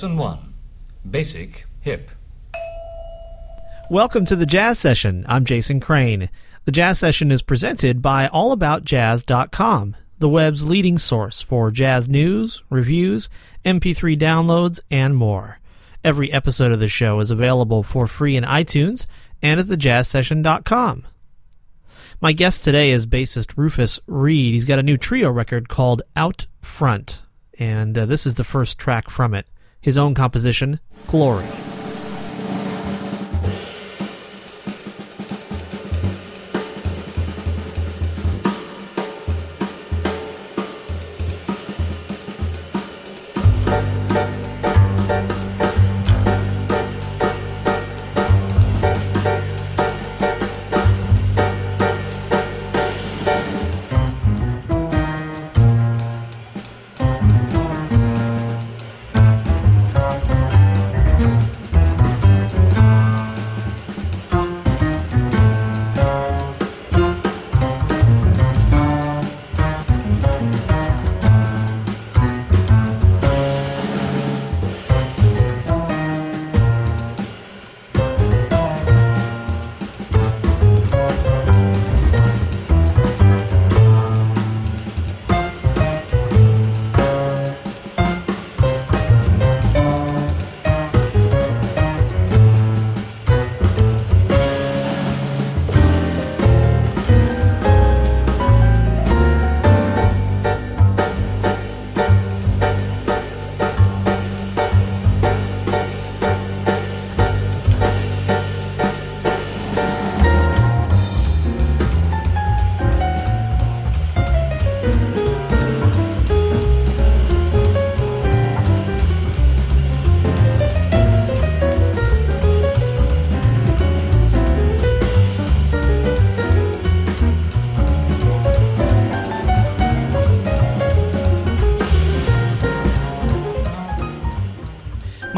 [0.00, 0.54] Lesson 1
[1.10, 2.10] Basic Hip.
[3.90, 5.26] Welcome to the Jazz Session.
[5.28, 6.30] I'm Jason Crane.
[6.64, 13.28] The Jazz Session is presented by AllAboutJazz.com, the web's leading source for jazz news, reviews,
[13.66, 15.58] MP3 downloads, and more.
[16.02, 19.04] Every episode of the show is available for free in iTunes
[19.42, 21.06] and at thejazzsession.com.
[22.22, 24.54] My guest today is bassist Rufus Reid.
[24.54, 27.20] He's got a new trio record called Out Front,
[27.58, 29.46] and uh, this is the first track from it
[29.80, 31.46] his own composition, Glory.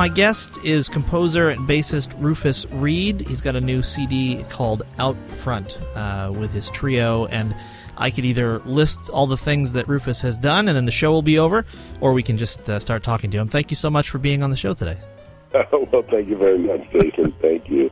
[0.03, 3.21] My guest is composer and bassist Rufus Reid.
[3.21, 7.55] He's got a new CD called Out Front uh, with his trio, and
[7.97, 11.13] I could either list all the things that Rufus has done, and then the show
[11.13, 11.65] will be over,
[12.01, 13.47] or we can just uh, start talking to him.
[13.47, 14.97] Thank you so much for being on the show today.
[15.53, 17.31] well, thank you very much, Jason.
[17.41, 17.89] thank you.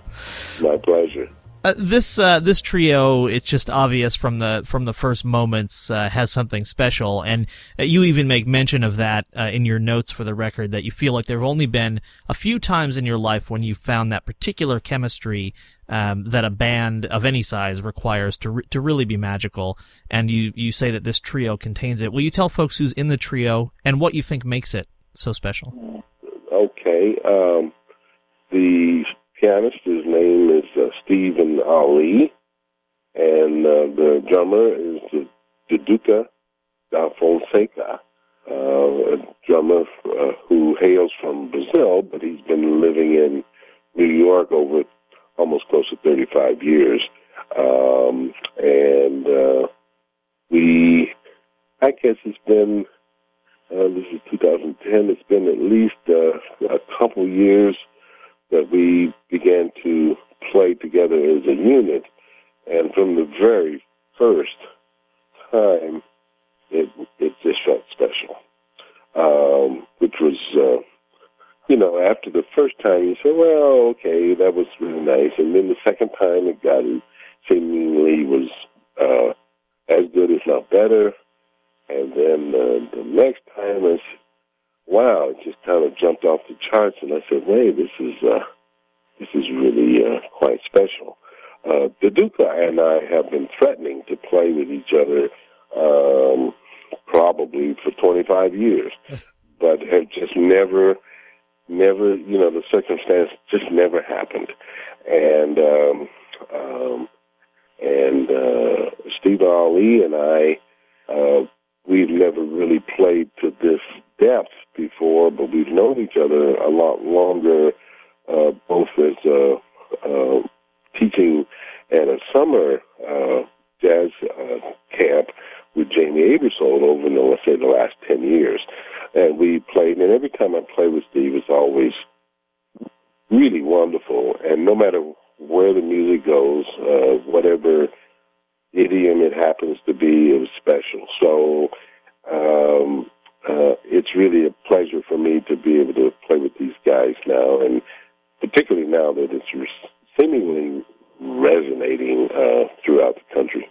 [0.60, 1.30] My pleasure.
[1.62, 6.08] Uh, this uh, this trio, it's just obvious from the from the first moments, uh,
[6.08, 7.46] has something special, and
[7.78, 10.70] uh, you even make mention of that uh, in your notes for the record.
[10.70, 12.00] That you feel like there have only been
[12.30, 15.52] a few times in your life when you found that particular chemistry
[15.90, 19.76] um, that a band of any size requires to re- to really be magical,
[20.10, 22.10] and you you say that this trio contains it.
[22.10, 25.34] Will you tell folks who's in the trio and what you think makes it so
[25.34, 26.04] special?
[26.50, 27.70] Okay, um,
[28.50, 29.04] the
[29.40, 29.78] pianist.
[29.84, 32.32] His name is uh, Stephen Allee,
[33.14, 35.26] and uh, the drummer is the,
[35.70, 36.24] Duduka
[36.90, 38.00] da Fonseca,
[38.50, 43.44] uh, a drummer uh, who hails from Brazil, but he's been living in
[43.94, 44.82] New York over
[45.38, 47.00] almost close to 35 years.
[47.56, 49.68] Um, and uh,
[50.50, 51.12] we,
[51.80, 52.84] I guess it's been,
[53.70, 57.76] uh, this is 2010, it's been at least uh, a couple years
[58.50, 60.16] that we began to
[60.52, 62.04] play together as a unit.
[62.66, 63.82] And from the very
[64.18, 64.56] first
[65.50, 66.02] time,
[66.70, 66.88] it
[67.18, 68.36] it just felt special.
[69.14, 70.82] Um, which was, uh,
[71.68, 75.32] you know, after the first time, you say, well, okay, that was really nice.
[75.36, 76.84] And then the second time, it got
[77.48, 78.48] seemingly was
[79.00, 79.30] uh,
[79.92, 81.12] as good, if not better.
[81.88, 84.02] And then uh, the next time, it's
[84.90, 88.14] wow, it just kind of jumped off the charts, and I said, "Wait, this is
[88.22, 88.44] uh,
[89.18, 91.16] this is really uh, quite special."
[91.64, 95.28] Uh, Duduka and I have been threatening to play with each other
[95.76, 96.52] um,
[97.06, 98.92] probably for 25 years,
[99.60, 100.94] but have just never,
[101.68, 104.48] never, you know, the circumstance just never happened,
[105.08, 106.08] and um,
[106.54, 107.08] um,
[107.80, 108.90] and uh,
[109.20, 110.58] Steve Allee and I.
[111.08, 111.46] Uh,
[111.88, 113.80] we've never really played to this
[114.20, 117.70] depth before, but we've known each other a lot longer,
[118.28, 119.54] uh, both as uh,
[120.06, 120.42] uh,
[120.98, 121.44] teaching
[121.92, 123.42] at a summer uh,
[123.82, 124.60] jazz uh,
[124.96, 125.28] camp
[125.74, 128.60] with Jamie Aebersold over, in, let's say, the last 10 years.
[129.14, 131.92] And we played, and every time I play with Steve, it's always
[133.30, 134.34] really wonderful.
[134.44, 135.00] And no matter
[135.38, 137.86] where the music goes, uh, whatever
[138.72, 141.06] idiom it happens to be, it was special.
[141.20, 141.68] So,
[142.30, 143.10] um,
[143.48, 147.14] uh, it's really a pleasure for me to be able to play with these guys
[147.26, 147.80] now, and
[148.40, 149.46] particularly now that it's
[150.18, 150.84] seemingly
[151.20, 153.66] resonating uh, throughout the country.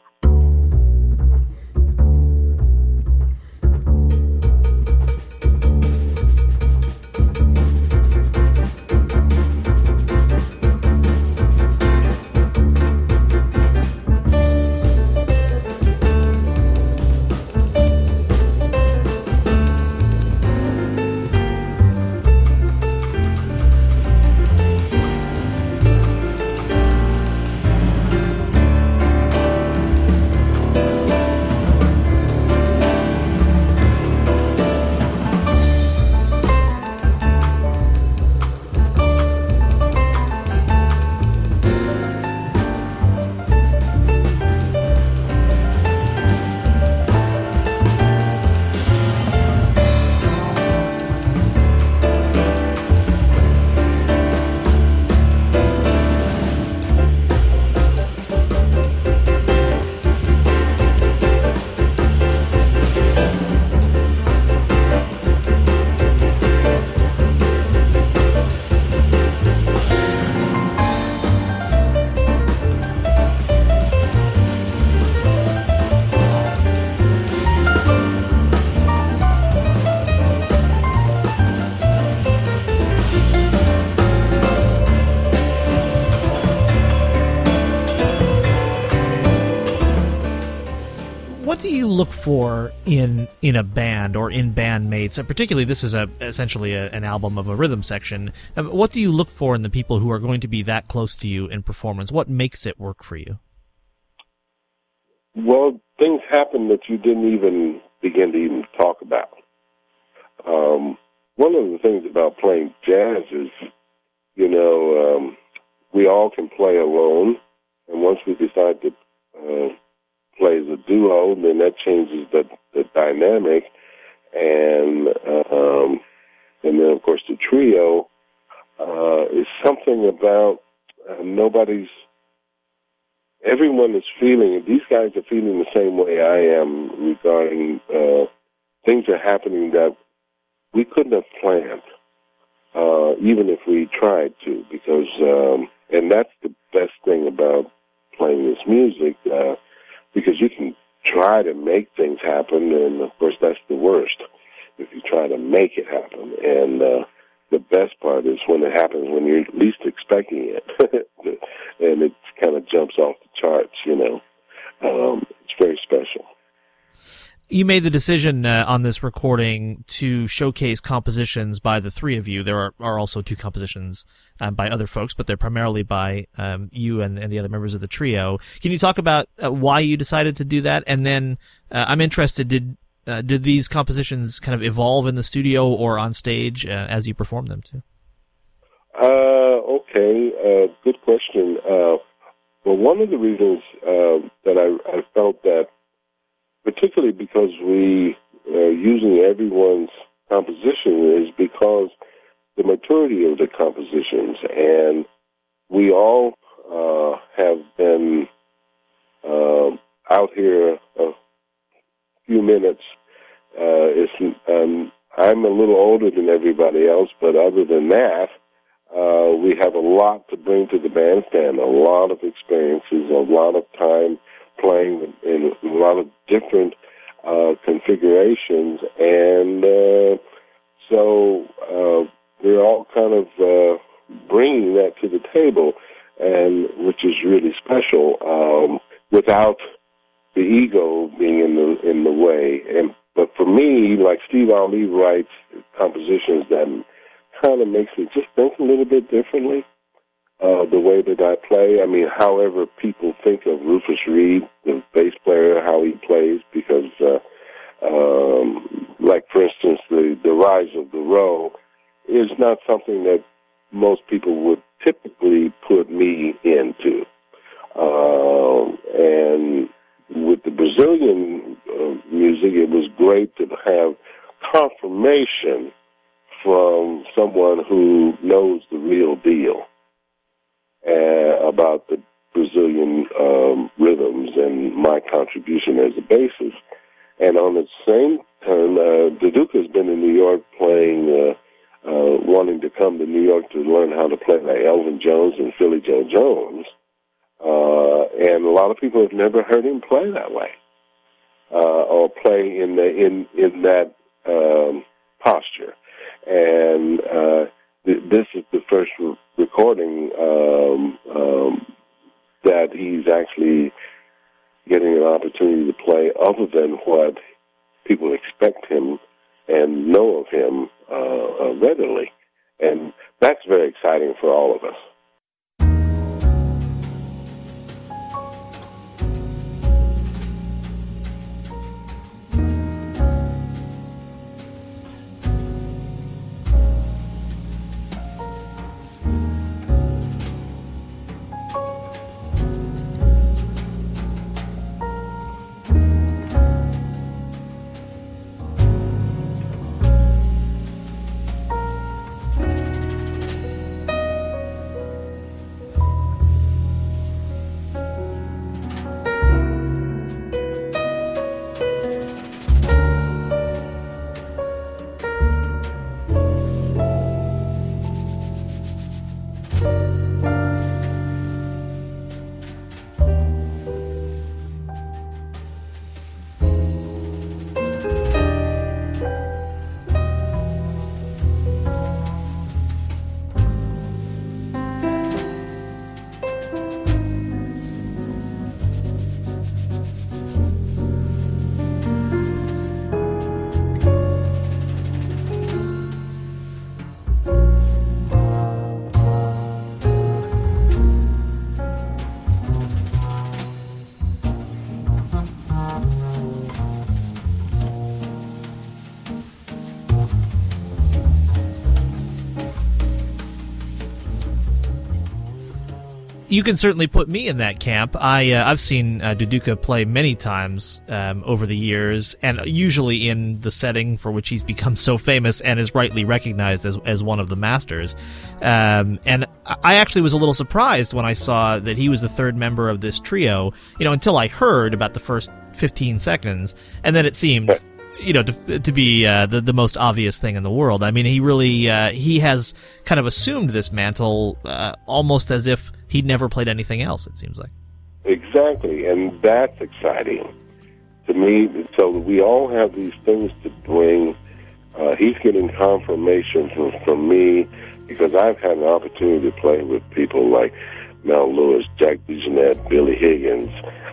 [91.99, 95.15] Look for in in a band or in bandmates?
[95.27, 98.31] Particularly, this is a essentially a, an album of a rhythm section.
[98.55, 100.87] Um, what do you look for in the people who are going to be that
[100.87, 102.09] close to you in performance?
[102.11, 103.39] What makes it work for you?
[105.35, 109.35] Well, things happen that you didn't even begin to even talk about.
[110.47, 110.97] Um,
[111.35, 113.49] one of the things about playing jazz is,
[114.35, 115.37] you know, um,
[115.93, 117.35] we all can play alone,
[117.89, 118.89] and once we decide to
[119.37, 119.69] uh,
[120.39, 122.43] plays a duo, then that changes the
[122.73, 123.65] the dynamic,
[124.33, 125.07] and
[125.51, 125.99] um,
[126.63, 128.07] and then of course the trio
[128.79, 130.59] uh, is something about
[131.09, 131.89] uh, nobody's.
[133.45, 134.63] Everyone is feeling.
[134.67, 138.25] These guys are feeling the same way I am regarding uh,
[138.85, 139.95] things are happening that
[140.73, 141.81] we couldn't have planned,
[142.75, 144.63] uh, even if we tried to.
[144.71, 147.71] Because um, and that's the best thing about
[148.17, 149.15] playing this music.
[149.25, 149.55] Uh,
[150.13, 150.75] because you can
[151.19, 154.21] try to make things happen, and of course that's the worst
[154.77, 156.33] if you try to make it happen.
[156.43, 157.05] And uh,
[157.51, 160.63] the best part is when it happens when you're least expecting it,
[161.79, 163.75] and it kind of jumps off the charts.
[163.85, 164.21] You know,
[164.81, 166.25] um, it's very special
[167.49, 172.27] you made the decision uh, on this recording to showcase compositions by the three of
[172.27, 172.43] you.
[172.43, 174.05] There are, are also two compositions
[174.39, 177.73] um, by other folks, but they're primarily by um, you and, and, the other members
[177.73, 178.37] of the trio.
[178.61, 180.83] Can you talk about uh, why you decided to do that?
[180.85, 181.39] And then
[181.71, 182.77] uh, I'm interested did
[183.07, 187.07] uh, did these compositions kind of evolve in the studio or on stage uh, as
[187.07, 187.81] you perform them too?
[189.01, 191.57] Uh, okay, good question.
[191.65, 191.99] well,
[192.77, 195.69] one of the reasons that I, I felt that
[196.63, 198.15] particularly because we
[198.53, 199.89] are using everyone's
[200.29, 201.89] composition is because
[202.57, 205.05] the maturity of the compositions and
[205.69, 206.33] we all
[206.71, 208.27] uh, have been
[209.23, 209.69] uh,
[210.11, 211.11] out here a
[212.25, 212.81] few minutes.
[213.57, 214.11] Uh, it's,
[214.47, 218.27] um, I'm a little older than everybody else, but other than that,
[218.95, 223.25] uh, we have a lot to bring to the bandstand, a lot of experiences, a
[223.31, 224.17] lot of time
[224.61, 226.73] playing in a lot of different
[227.25, 230.17] uh, configurations, and uh,
[230.89, 232.09] so uh,
[232.43, 233.77] we're all kind of uh,
[234.29, 235.73] bringing that to the table,
[236.19, 238.15] and which is really special.
[238.25, 238.79] Um,
[239.11, 239.57] without
[240.35, 244.85] the ego being in the in the way, and but for me, like Steve Allee
[244.85, 245.29] writes
[245.77, 246.83] compositions that
[247.43, 249.65] kind of makes me just think a little bit differently
[250.41, 251.81] uh, the way that I play.
[251.83, 256.91] I mean, however people think of Rufus Reid, the bass player, how he plays, because,
[257.01, 257.19] uh,
[257.85, 261.51] um, like for instance, the the rise of the row
[262.07, 263.23] is not something that
[263.71, 267.03] most people would typically put me into.
[267.75, 268.65] Uh,
[268.97, 269.69] and
[270.09, 273.93] with the Brazilian uh, music, it was great to have
[274.53, 275.71] confirmation
[276.43, 279.65] from someone who knows the real deal
[280.87, 282.01] uh, about the
[282.33, 286.61] Brazilian um, rhythms and my contribution as a bassist.
[287.19, 288.77] And on the same turn.
[288.77, 293.21] Uh, Duduka has been in New York playing, uh, uh, wanting to come to New
[293.21, 296.65] York to learn how to play like Elvin Jones and Philly Joe Jones.
[297.39, 300.49] Uh, and a lot of people have never heard him play that way,
[301.51, 303.95] uh, or play in the in in that
[304.27, 304.83] um,
[305.23, 305.73] posture.
[306.27, 307.45] And uh,
[307.85, 311.65] this is the first re- recording um, um,
[312.43, 313.71] that he's actually
[314.67, 317.15] getting an opportunity to play other than what
[317.85, 318.99] people expect him
[319.47, 320.95] and know of him uh,
[321.45, 322.11] uh, readily.
[322.59, 324.75] And that's very exciting for all of us.
[416.39, 417.97] You can certainly put me in that camp.
[417.99, 423.09] I uh, I've seen uh, Duduka play many times um, over the years, and usually
[423.09, 427.03] in the setting for which he's become so famous and is rightly recognized as as
[427.03, 427.97] one of the masters.
[428.41, 432.07] Um, and I actually was a little surprised when I saw that he was the
[432.07, 433.51] third member of this trio.
[433.77, 436.55] You know, until I heard about the first fifteen seconds,
[436.85, 437.49] and then it seemed
[437.99, 440.83] you know, to, to be uh, the the most obvious thing in the world.
[440.83, 442.53] I mean, he really uh, he has
[442.85, 447.07] kind of assumed this mantle uh, almost as if he'd never played anything else.
[447.07, 447.51] It seems like
[448.05, 450.33] exactly, and that's exciting
[451.07, 451.67] to me.
[451.77, 454.15] So we all have these things to bring.
[454.75, 457.47] Uh, he's getting confirmation from, from me
[457.87, 460.53] because I've had an opportunity to play with people like
[461.03, 463.49] Mel Lewis, Jack DeJohnette, Billy Higgins,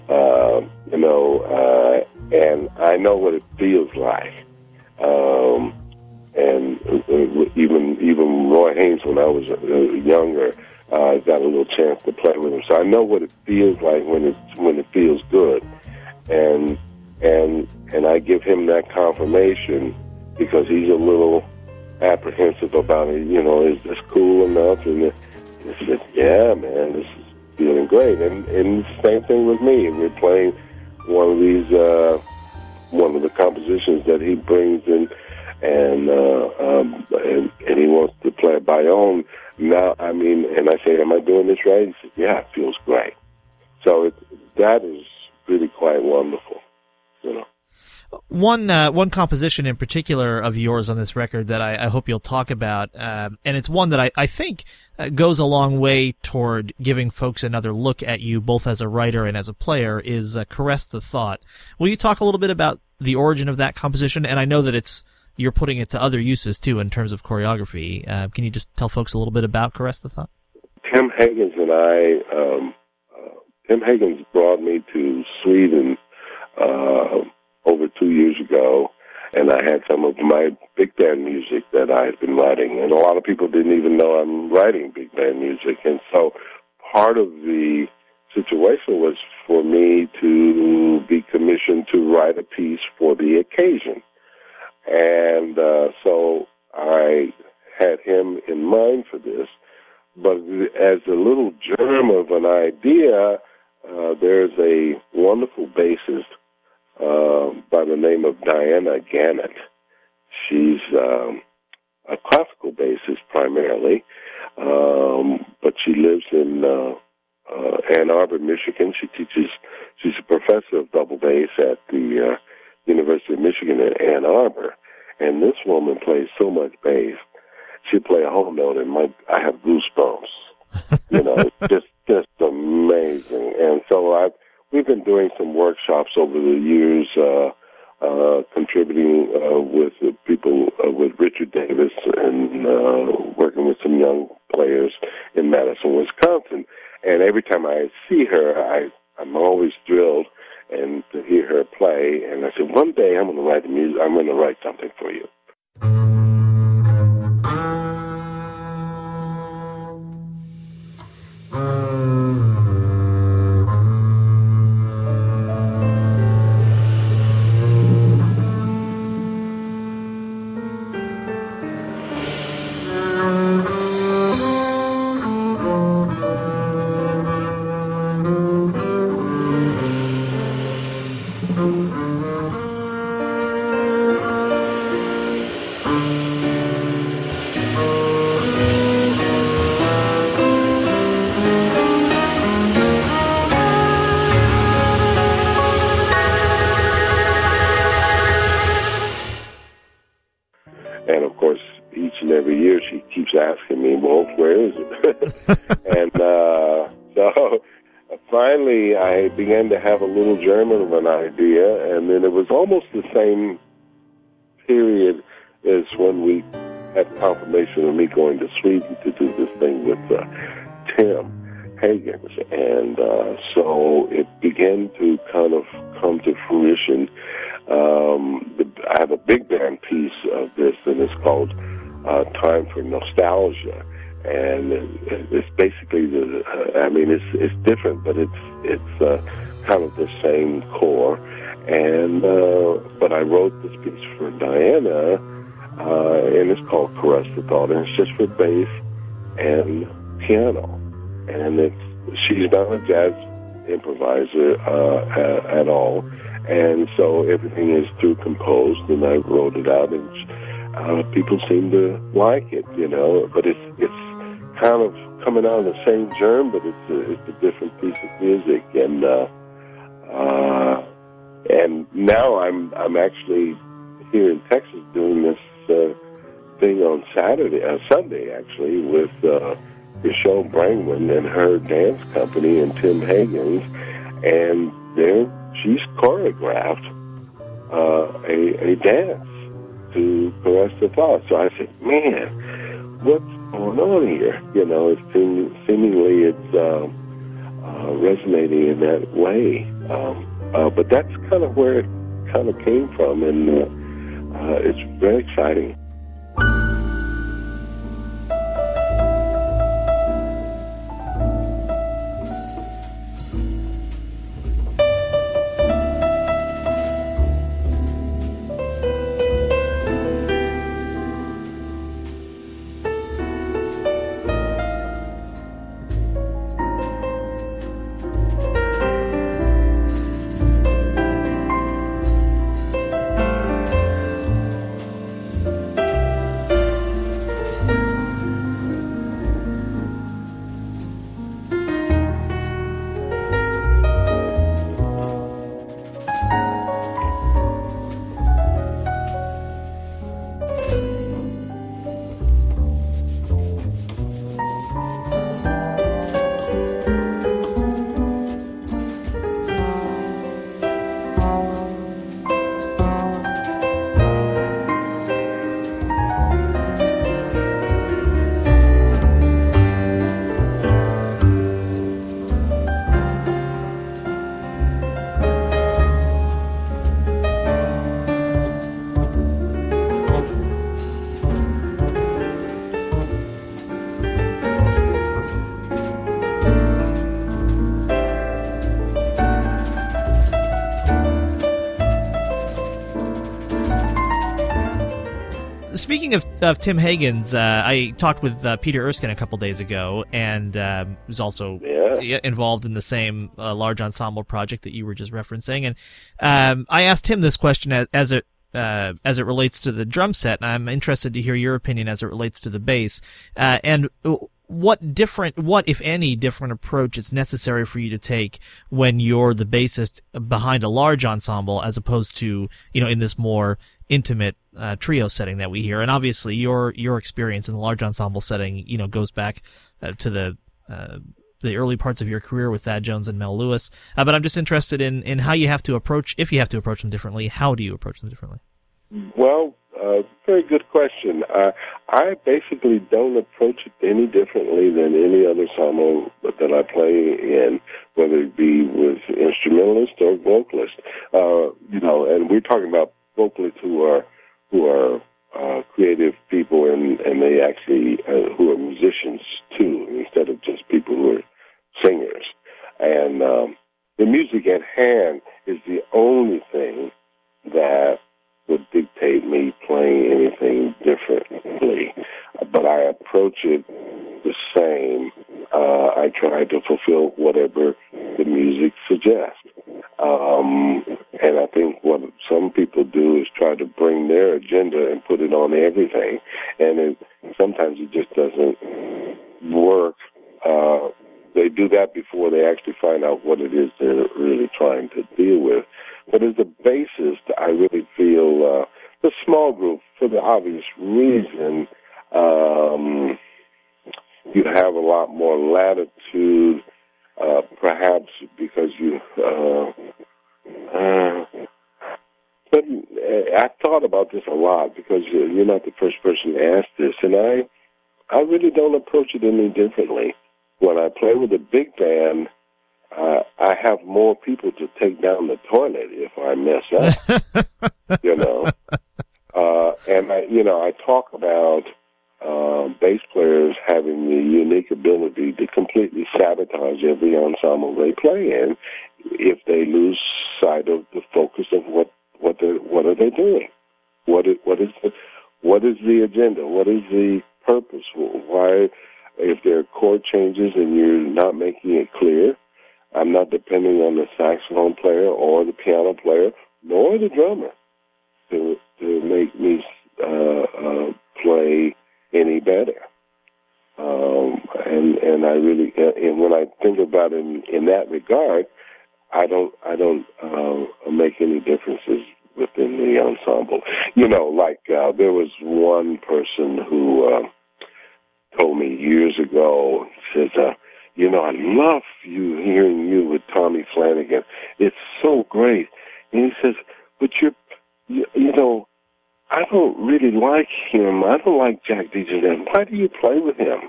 [0.08, 0.60] uh,
[0.90, 4.44] you know, uh, and I know what it feels like.
[4.98, 5.74] Um,
[6.34, 10.52] and uh, even even Roy Haynes, when I was uh, younger,
[10.92, 13.80] uh, got a little chance to play with him, so I know what it feels
[13.80, 15.64] like when it when it feels good,
[16.28, 16.78] and
[17.22, 19.94] and and I give him that confirmation
[20.38, 21.42] because he's a little
[22.02, 23.26] apprehensive about it.
[23.26, 24.84] You know, is this cool enough?
[24.84, 25.12] And
[25.78, 27.24] he said, "Yeah, man, this is
[27.56, 29.90] feeling great." And and same thing with me.
[29.90, 30.54] We're playing
[31.06, 32.18] one of these uh,
[32.90, 35.08] one of the compositions that he brings in,
[35.62, 39.24] and uh, um, and, and he wants to play by own.
[39.58, 42.46] Now, I mean, and I say, "Am I doing this right?" He said, "Yeah, it
[42.54, 43.14] feels great."
[43.84, 44.14] So it,
[44.58, 45.04] that is
[45.48, 46.58] really quite wonderful,
[47.22, 47.44] you know.
[48.28, 52.08] One uh, one composition in particular of yours on this record that I, I hope
[52.08, 54.64] you'll talk about, um, and it's one that I, I think
[54.98, 58.88] uh, goes a long way toward giving folks another look at you, both as a
[58.88, 61.40] writer and as a player, is uh, "Caress the Thought."
[61.78, 64.26] Will you talk a little bit about the origin of that composition?
[64.26, 65.04] And I know that it's
[65.36, 68.08] you're putting it to other uses too in terms of choreography.
[68.08, 70.30] Uh, can you just tell folks a little bit about "Caress the Thought"?
[70.94, 72.74] Tim Hagans and I, um,
[73.14, 75.96] uh, Tim Hagans brought me to Sweden
[76.60, 77.24] uh,
[77.66, 78.88] over two years ago,
[79.34, 82.92] and I had some of my big band music that I had been writing, and
[82.92, 86.32] a lot of people didn't even know I'm writing big band music, and so
[86.92, 87.86] part of the
[88.34, 94.02] situation was for me to be commissioned to write a piece for the occasion,
[94.86, 97.32] and uh, so I
[97.78, 99.48] had him in mind for this.
[100.16, 100.36] But
[100.80, 103.38] as a little germ of an idea,
[103.86, 106.24] uh, there's a wonderful bassist
[107.00, 109.56] uh, by the name of Diana Gannett.
[110.48, 111.42] She's um,
[112.08, 114.04] a classical bassist primarily,
[114.58, 116.94] um, but she lives in uh,
[117.52, 118.92] uh, Ann Arbor, Michigan.
[118.98, 119.50] She teaches.
[120.02, 122.36] She's a professor of double bass at the uh,
[122.86, 124.74] University of Michigan in Ann Arbor,
[125.20, 127.16] and this woman plays so much bass.
[127.90, 131.00] She play a whole note, and my I have goosebumps.
[131.10, 133.54] you know, it's just just amazing.
[133.58, 134.32] And so I've
[134.72, 137.08] we've been doing some workshops over the years.
[137.16, 137.50] Uh,
[138.02, 139.94] uh, contributing uh, with
[140.26, 144.92] people uh, with Richard Davis and uh, working with some young players
[145.34, 146.66] in Madison, Wisconsin.
[147.02, 150.26] And every time I see her, I I'm always thrilled
[150.70, 152.20] and to hear her play.
[152.30, 154.00] And I said, one day I'm going to write the music.
[154.02, 155.26] I'm going to write something for you.
[210.16, 213.58] Little German of an idea, and then it was almost the same
[214.66, 215.22] period
[215.68, 216.42] as when we
[216.94, 220.24] had confirmation of me going to Sweden to do this thing with uh,
[220.96, 221.28] Tim
[221.76, 222.32] Hagans.
[222.50, 225.64] And uh, so it began to kind of
[226.00, 227.10] come to fruition
[227.68, 228.56] um,
[228.88, 231.52] I have a big band piece of this, and it's called
[232.06, 233.84] uh, "Time for Nostalgia,"
[234.24, 234.72] and
[235.30, 236.42] it's basically the.
[236.46, 238.32] Uh, I mean, it's it's different, but it's
[238.64, 239.18] it's uh,
[239.66, 241.16] kind of the same core.
[241.68, 245.14] And uh, but I wrote this piece for Diana,
[245.78, 248.68] uh, and it's called "Caress the Thought," and it's just for bass
[249.38, 249.86] and
[250.20, 250.64] piano,
[251.28, 253.12] and it's she's not a jazz
[253.68, 256.04] improviser uh, at, at all
[256.48, 260.08] and so everything is through composed, and I wrote it out, and
[260.76, 263.28] uh, people seem to like it, you know.
[263.34, 264.05] But it's it's
[264.60, 264.92] kind of
[265.24, 268.64] coming out of the same germ, but it's a, it's a different piece of music,
[268.74, 269.26] and uh,
[270.10, 270.84] uh,
[271.50, 273.56] and now I'm I'm actually
[274.12, 275.38] here in Texas doing this
[275.70, 275.94] uh,
[276.60, 279.56] thing on Saturday, uh, Sunday actually, with uh,
[280.02, 283.64] Michelle Brangwen and her dance company and Tim Hagans,
[284.24, 285.26] and they're
[285.62, 286.86] she's choreographed
[287.72, 289.28] uh, a, a dance
[289.94, 291.22] to caress the thought.
[291.28, 292.28] So I said, man,
[293.02, 294.40] what's going on here?
[294.54, 296.86] You know, it's seem, seemingly it's uh,
[297.66, 299.64] uh, resonating in that way.
[299.90, 301.86] Um, uh, but that's kind of where it
[302.32, 305.76] kind of came from, and uh, uh, it's very exciting.
[396.46, 400.56] Of, Tim Hagans, uh, I talked with uh, Peter Erskine a couple days ago, and
[400.56, 401.60] um, was also
[402.00, 402.20] yeah.
[402.22, 405.64] involved in the same uh, large ensemble project that you were just referencing.
[405.64, 405.76] And
[406.20, 409.84] um, I asked him this question as, as it uh, as it relates to the
[409.84, 413.00] drum set, and I'm interested to hear your opinion as it relates to the bass.
[413.36, 413.88] Uh, and
[414.46, 418.38] what different, what if any different approach is necessary for you to take
[418.70, 423.18] when you're the bassist behind a large ensemble, as opposed to you know in this
[423.18, 425.80] more intimate uh, trio setting that we hear.
[425.80, 429.42] And obviously, your your experience in the large ensemble setting, you know, goes back
[429.82, 430.36] uh, to the
[430.68, 430.98] uh,
[431.42, 433.70] the early parts of your career with Thad Jones and Mel Lewis.
[433.96, 436.48] Uh, but I'm just interested in in how you have to approach, if you have
[436.50, 437.28] to approach them differently.
[437.28, 438.40] How do you approach them differently?
[439.16, 441.22] Well, uh, very good question.
[441.28, 441.50] Uh,
[441.88, 447.60] I basically don't approach it any differently than any other ensemble that I play in,
[447.94, 450.74] whether it be with instrumentalist or vocalist.
[451.12, 454.05] You know, and we're talking about vocalists who are
[454.50, 455.00] who are
[455.38, 459.20] uh, creative people and and they actually uh, who are musicians
[459.58, 461.22] too, instead of just people who are
[461.84, 462.24] singers.
[462.78, 463.56] And um,
[463.98, 466.90] the music at hand is the only thing
[467.46, 467.96] that
[468.48, 471.92] would dictate me playing anything differently.
[472.52, 473.64] But I approach it
[474.24, 475.10] the same.
[475.52, 479.55] Uh, I try to fulfill whatever the music suggests.
[479.98, 480.84] Um,
[481.22, 485.20] and I think what some people do is try to bring their agenda and put
[485.20, 486.18] it on everything.
[486.58, 486.98] And it,
[487.38, 488.58] sometimes it just doesn't
[489.52, 489.94] work.
[490.44, 490.88] Uh,
[491.34, 495.02] they do that before they actually find out what it is they're really trying to
[495.16, 495.64] deal with.
[496.10, 498.64] But as a basis, I really feel uh,
[499.02, 501.68] the small group, for the obvious reason,
[502.14, 503.18] um,
[504.34, 506.62] you have a lot more latitude,
[507.20, 508.98] uh, perhaps because you.
[509.16, 509.72] Uh,
[513.66, 517.16] thought about this a lot because you're not the first person to ask this, and
[517.16, 520.14] I, I really don't approach it any differently.
[520.58, 522.28] When I play with a big band,
[522.96, 528.02] uh, I have more people to take down the toilet if I mess up.
[528.02, 528.46] you know,
[529.34, 531.64] uh, and I, you know, I talk about
[532.24, 538.56] uh, bass players having the unique ability to completely sabotage every ensemble they play in
[539.12, 540.00] if they lose
[540.42, 543.48] sight of the focus of what what they what are they doing,
[544.06, 544.90] what is what is the
[545.42, 548.68] what is the agenda, what is the purpose, why
[549.18, 552.36] if there are chord changes and you're not making it clear
[552.96, 556.30] I'm not depending on the saxophone player or the piano player
[556.62, 557.50] nor the drummer
[558.30, 559.62] to to make me
[560.02, 560.92] uh, uh,
[561.22, 561.74] play
[562.14, 562.80] any better.
[563.78, 568.46] Um, and and I really and when I think about it in, in that regard,
[569.12, 572.02] I don't I don't uh, make any differences
[572.36, 573.60] within the ensemble.
[573.94, 580.30] You know, like uh, there was one person who uh, told me years ago says.
[580.36, 580.52] Uh,
[580.96, 584.22] you know, I love you hearing you with Tommy Flanagan.
[584.58, 585.68] It's so great.
[586.10, 586.54] And he says,
[586.98, 587.32] but you're,
[587.88, 588.66] you, you know,
[589.30, 591.04] I don't really like him.
[591.04, 592.46] I don't like Jack DeJohnette.
[592.52, 593.68] Why do you play with him?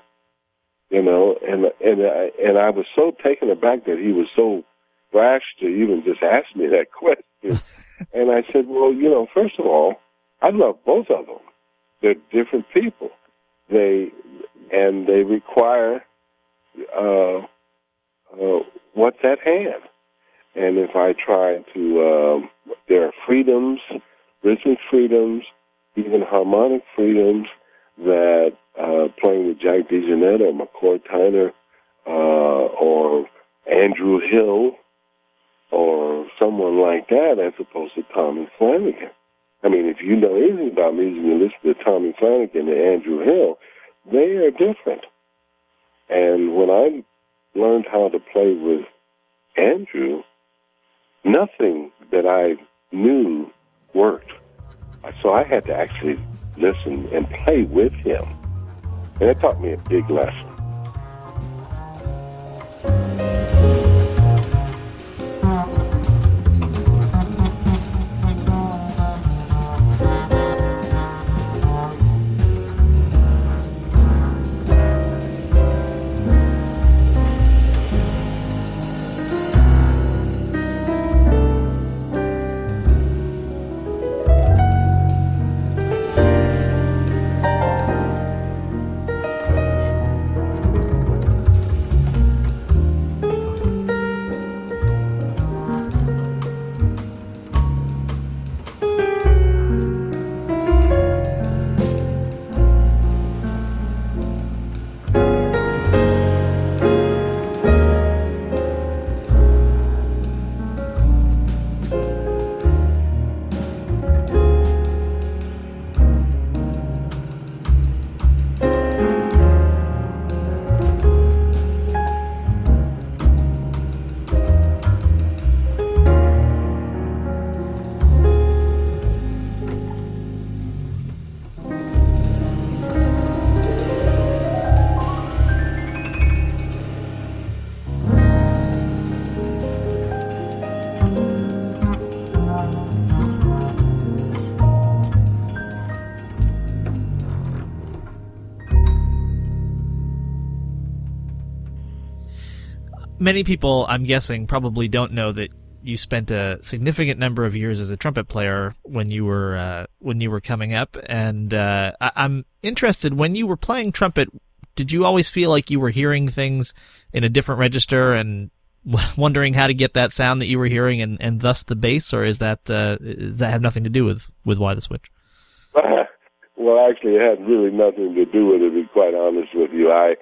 [0.89, 4.63] You know, and and I, and I was so taken aback that he was so
[5.13, 7.61] rash to even just ask me that question.
[8.13, 9.95] And I said, well, you know, first of all,
[10.41, 11.39] I love both of them.
[12.01, 13.09] They're different people.
[13.69, 14.09] They
[14.71, 16.03] and they require
[16.95, 18.59] uh, uh,
[18.93, 19.83] what's at hand.
[20.55, 22.49] And if I try to, um,
[22.89, 23.79] there are freedoms,
[24.43, 25.43] rhythmic freedoms,
[25.95, 27.47] even harmonic freedoms
[27.99, 31.51] that uh, playing with Jack DeJohnette or McCoy Tyner
[32.05, 33.27] uh, or
[33.71, 34.71] Andrew Hill
[35.71, 39.09] or someone like that as opposed to Tommy Flanagan.
[39.63, 43.23] I mean, if you know anything about music, you listen to Tommy Flanagan and Andrew
[43.23, 43.57] Hill,
[44.11, 45.05] they are different.
[46.09, 47.03] And when I
[47.57, 48.85] learned how to play with
[49.57, 50.23] Andrew,
[51.23, 52.55] nothing that I
[52.95, 53.51] knew
[53.93, 54.31] worked.
[55.21, 56.19] So I had to actually
[56.57, 58.23] listen and play with him.
[59.19, 60.56] And it taught me a big lesson.
[153.27, 155.51] Many people, I'm guessing, probably don't know that
[155.83, 159.85] you spent a significant number of years as a trumpet player when you were uh,
[159.99, 164.29] when you were coming up, and uh, I- I'm interested when you were playing trumpet.
[164.77, 166.73] Did you always feel like you were hearing things
[167.11, 168.49] in a different register and
[169.17, 172.13] wondering how to get that sound that you were hearing and, and thus the bass,
[172.13, 175.11] or is that uh, does that have nothing to do with with why the switch?
[175.73, 178.69] well, actually, it had really nothing to do with it.
[178.69, 180.15] To be quite honest with you, I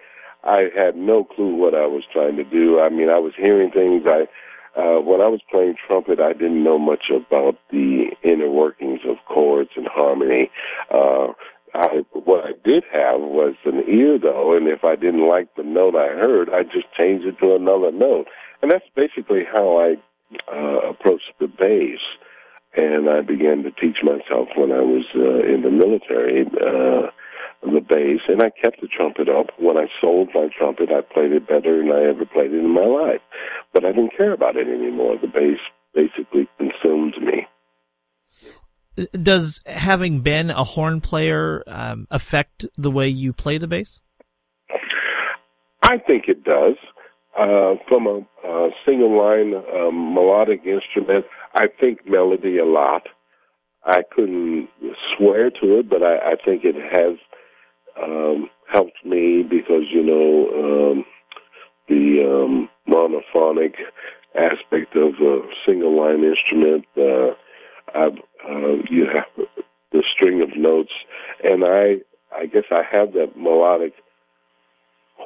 [0.46, 2.80] I had no clue what I was trying to do.
[2.80, 4.04] I mean, I was hearing things.
[4.06, 4.28] I
[4.76, 9.16] uh, when I was playing trumpet, I didn't know much about the inner workings of
[9.26, 10.52] chords and harmony.
[10.94, 11.28] Uh,
[11.74, 15.64] I, what I did have was an ear, though, and if I didn't like the
[15.64, 18.28] note I heard, I just changed it to another note.
[18.62, 19.96] And that's basically how I
[20.52, 22.00] uh, approached the bass.
[22.76, 26.44] And I began to teach myself when I was uh, in the military.
[26.48, 27.12] Uh,
[27.74, 29.48] the bass, and I kept the trumpet up.
[29.60, 32.74] When I sold my trumpet, I played it better than I ever played it in
[32.74, 33.22] my life.
[33.74, 35.16] But I didn't care about it anymore.
[35.20, 35.60] The bass
[35.94, 37.48] basically consumed me.
[39.12, 44.00] Does having been a horn player um, affect the way you play the bass?
[45.84, 46.76] I think it does.
[47.38, 53.04] Uh, from a, a single line um, melodic instrument, I think melody a lot.
[53.84, 54.70] I couldn't
[55.16, 57.18] swear to it, but I, I think it has
[58.02, 61.06] um, helped me because you know um,
[61.88, 63.76] the um, monophonic
[64.36, 66.86] aspect of a single line instrument.
[66.98, 67.34] Uh,
[67.94, 68.18] I've,
[68.50, 69.46] uh, you have
[69.92, 70.92] the string of notes,
[71.44, 71.98] and I
[72.36, 73.94] I guess I have that melodic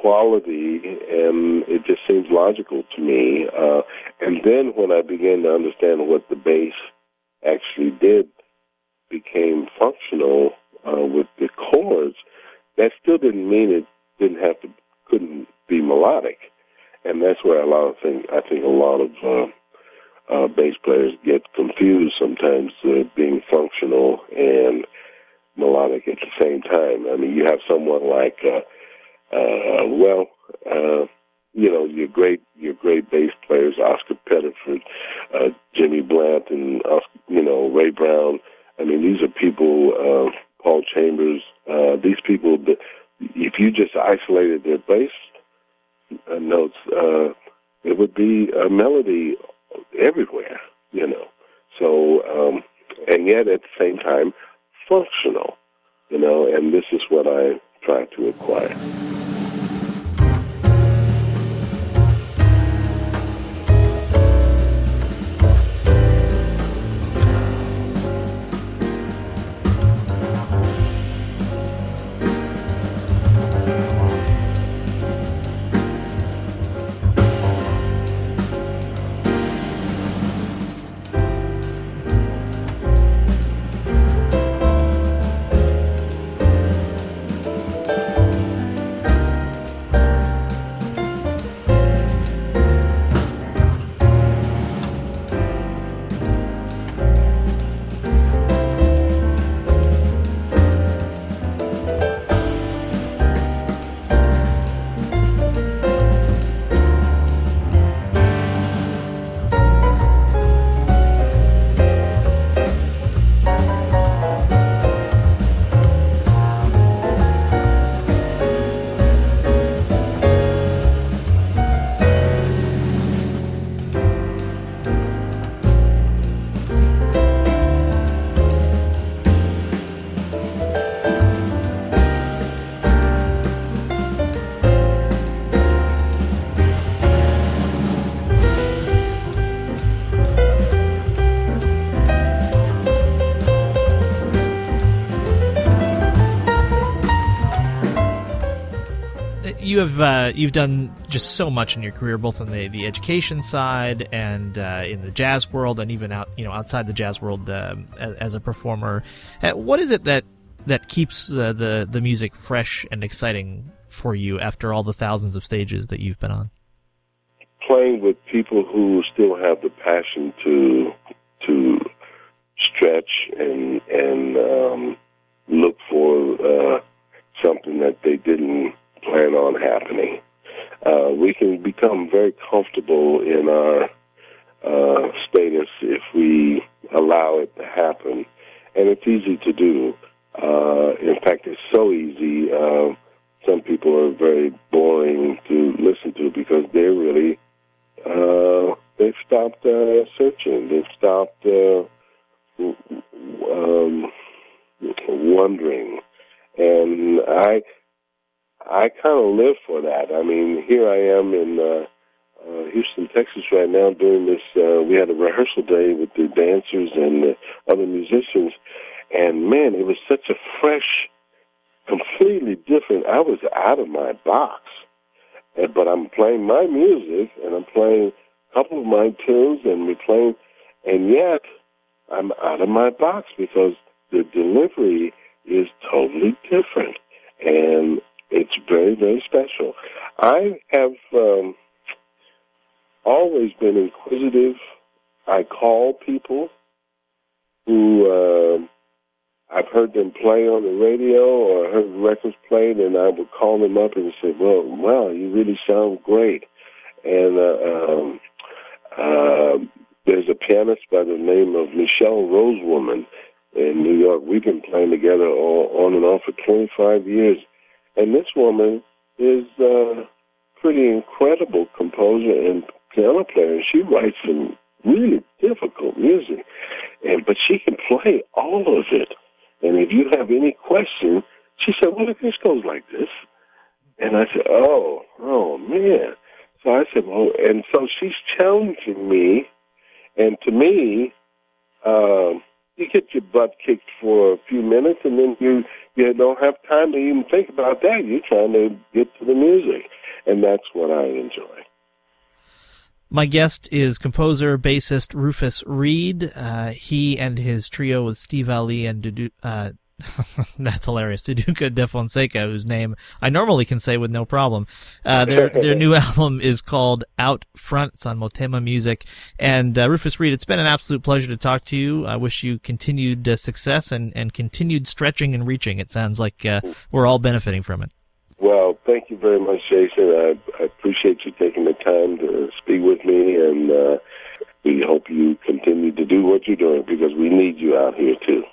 [0.00, 3.46] quality, and it just seems logical to me.
[3.48, 3.82] Uh,
[4.20, 6.72] and then when I began to understand what the bass
[7.44, 8.28] actually did,
[9.10, 10.50] became functional
[10.86, 12.16] uh, with the chords
[12.80, 13.86] that still didn't mean it
[14.18, 14.68] didn't have to
[15.06, 16.38] couldn't be melodic,
[17.04, 18.24] and that's where a lot of things.
[18.32, 24.20] I think a lot of uh, uh, bass players get confused sometimes, uh, being functional
[24.34, 24.86] and
[25.56, 27.06] melodic at the same time.
[27.12, 28.64] I mean, you have someone like, uh,
[29.34, 30.26] uh, well,
[30.64, 31.06] uh,
[31.52, 34.80] you know, your great your great bass players, Oscar Pettiford,
[35.34, 38.38] uh, Jimmy Blanton, and Oscar, you know Ray Brown.
[38.78, 39.92] I mean, these are people.
[39.98, 40.30] Uh,
[40.62, 42.58] Paul Chambers, uh, these people,
[43.20, 45.10] if you just isolated their bass
[46.30, 47.32] uh, notes, uh,
[47.84, 49.36] it would be a melody
[49.98, 50.60] everywhere,
[50.92, 51.26] you know.
[51.78, 52.62] So, um,
[53.06, 54.32] and yet at the same time,
[54.88, 55.56] functional,
[56.10, 59.19] you know, and this is what I try to acquire.
[149.70, 152.86] You have uh, you've done just so much in your career, both on the, the
[152.86, 156.92] education side and uh, in the jazz world, and even out you know outside the
[156.92, 159.02] jazz world uh, as, as, a performer.
[159.42, 160.24] Uh, what is it that
[160.66, 165.44] that keeps the the music fresh and exciting for you after all the thousands of
[165.44, 166.50] stages that you've been on?
[167.66, 170.90] Playing with people who still have the passion to
[171.46, 171.78] to
[172.74, 174.96] stretch and and um,
[175.48, 176.80] look for uh,
[177.42, 180.20] something that they didn't plan on happening.
[180.84, 183.84] Uh, we can become very comfortable in our
[184.64, 186.62] uh, status if we
[186.96, 188.24] allow it to happen,
[188.74, 189.94] and it's easy to do.
[190.40, 192.50] Uh, in fact, it's so easy.
[192.52, 192.94] Uh,
[193.46, 197.38] some people are very boring to listen to because they're really
[198.06, 200.68] uh, they've stopped uh searching.
[200.68, 201.44] They've stopped
[203.50, 204.10] um,
[205.08, 206.00] wondering,
[206.58, 207.62] and I
[208.68, 210.12] I kind of live for that.
[210.14, 211.86] I mean, here I am in uh,
[212.44, 214.42] uh, Houston, Texas, right now doing this.
[214.56, 217.34] Uh, we had a rehearsal day with the dancers and the
[217.70, 218.52] other musicians,
[219.12, 221.08] and man, it was such a fresh,
[221.88, 223.06] completely different.
[223.06, 224.62] I was out of my box,
[225.56, 228.12] and, but I'm playing my music and I'm playing
[228.50, 230.34] a couple of my tunes, and we're playing,
[230.86, 231.42] and yet
[232.12, 233.74] I'm out of my box because
[234.12, 235.12] the delivery
[235.46, 236.96] is totally different,
[237.44, 239.74] and it's very, very special.
[240.18, 241.54] I have um,
[243.04, 244.56] always been inquisitive.
[245.26, 246.48] I call people
[247.66, 248.66] who uh,
[249.54, 253.58] I've heard them play on the radio or heard records played, and I would call
[253.58, 256.44] them up and say, "Well, wow, you really sound great."
[257.04, 258.20] And uh, um,
[258.96, 259.58] uh,
[260.06, 263.06] there's a pianist by the name of Michelle Rosewoman
[263.54, 264.22] in New York.
[264.24, 267.38] We've been playing together all, on and off for 25 years,
[268.00, 268.82] and this woman
[269.18, 270.04] is a
[270.60, 273.60] pretty incredible composer and piano player.
[273.70, 276.44] She writes some really difficult music,
[277.04, 279.12] and but she can play all of it.
[279.62, 281.22] And if you have any question,
[281.58, 283.10] she said, "Well, if this goes like this,"
[283.98, 286.14] and I said, "Oh, oh man."
[286.62, 289.46] So I said, "Well," and so she's challenging me,
[290.16, 291.12] and to me,
[291.84, 292.42] um,
[292.80, 295.62] you get your butt kicked for a few minutes, and then you
[295.96, 298.04] you don't have time to even think about that.
[298.04, 299.90] You're trying to get to the music,
[300.26, 301.64] and that's what I enjoy.
[303.12, 306.30] My guest is composer, bassist Rufus Reid.
[306.34, 309.70] Uh, he and his trio with Steve Allee and Dudu, uh,
[310.58, 311.22] that's hilarious.
[311.22, 314.66] Duduka Da Fonseca, whose name I normally can say with no problem.
[315.04, 317.94] Uh, their their new album is called Out Front.
[317.94, 319.04] It's on Motema Music.
[319.38, 322.06] And uh, Rufus Reid, it's been an absolute pleasure to talk to you.
[322.06, 325.78] I wish you continued uh, success and, and continued stretching and reaching.
[325.78, 326.60] It sounds like uh,
[326.90, 327.92] we're all benefiting from it.
[328.38, 330.10] Well, thank you very much, Jason.
[330.10, 333.98] I, I appreciate you taking the time to speak with me, and uh,
[334.64, 338.16] we hope you continue to do what you're doing because we need you out here
[338.26, 338.44] too.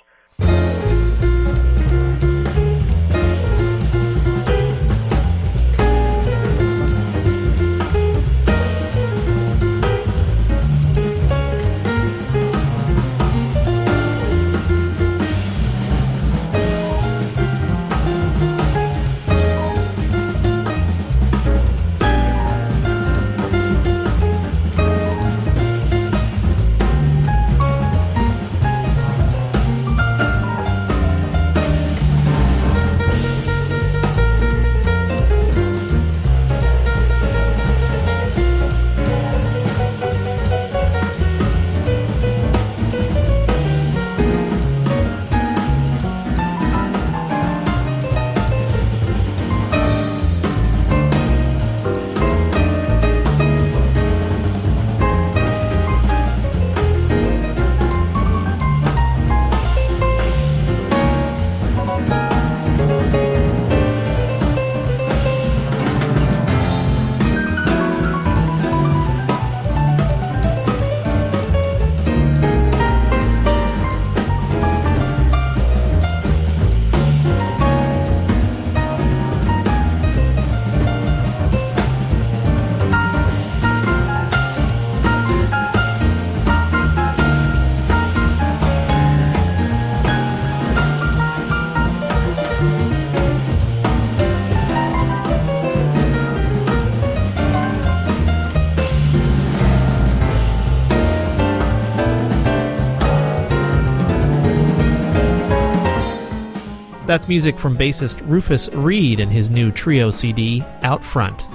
[107.08, 111.48] That's music from bassist Rufus Reid and his new trio CD, Out Front.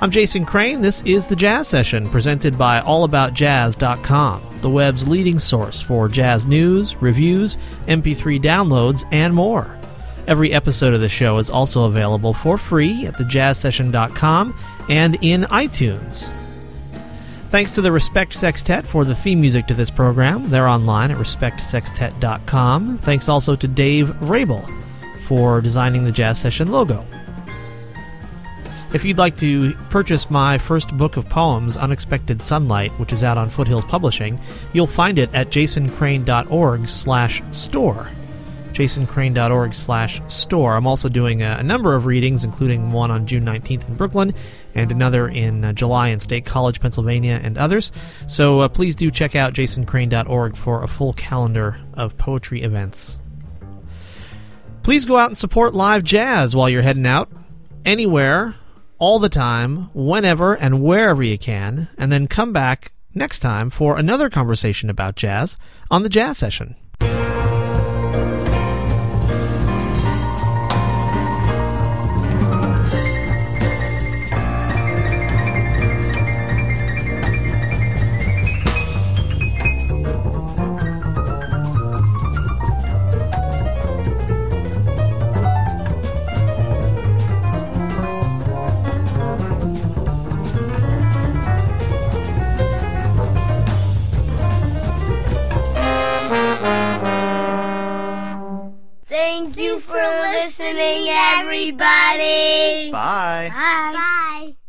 [0.00, 0.80] I'm Jason Crane.
[0.80, 6.94] This is the Jazz Session presented by AllAboutJazz.com, the web's leading source for jazz news,
[7.02, 7.58] reviews,
[7.88, 9.76] MP3 downloads, and more.
[10.28, 14.54] Every episode of the show is also available for free at thejazzsession.com
[14.88, 16.32] and in iTunes.
[17.50, 20.50] Thanks to the Respect Sextet for the theme music to this program.
[20.50, 22.98] They're online at respectsextet.com.
[22.98, 24.68] Thanks also to Dave Rabel
[25.20, 27.06] for designing the Jazz Session logo.
[28.92, 33.38] If you'd like to purchase my first book of poems, Unexpected Sunlight, which is out
[33.38, 34.38] on Foothills Publishing,
[34.74, 38.08] you'll find it at jasoncrane.org slash store
[38.78, 40.76] jasoncrane.org slash store.
[40.76, 44.32] I'm also doing a, a, number of readings, including one on June 19th in Brooklyn
[44.74, 47.92] and another in uh, July in State College, Pennsylvania, and others.
[48.26, 53.18] So uh, please do check out jasoncrane.org for a full calendar of poetry events.
[54.82, 57.30] Please go out and support live jazz while you're heading out,
[57.84, 58.54] anywhere,
[58.98, 63.98] all the time, whenever, and wherever you can, and then come back next time for
[63.98, 65.56] another conversation about jazz
[65.90, 66.76] on the Jazz Session.
[103.38, 103.50] Bye.
[103.50, 103.92] Bye.
[103.92, 104.07] Bye.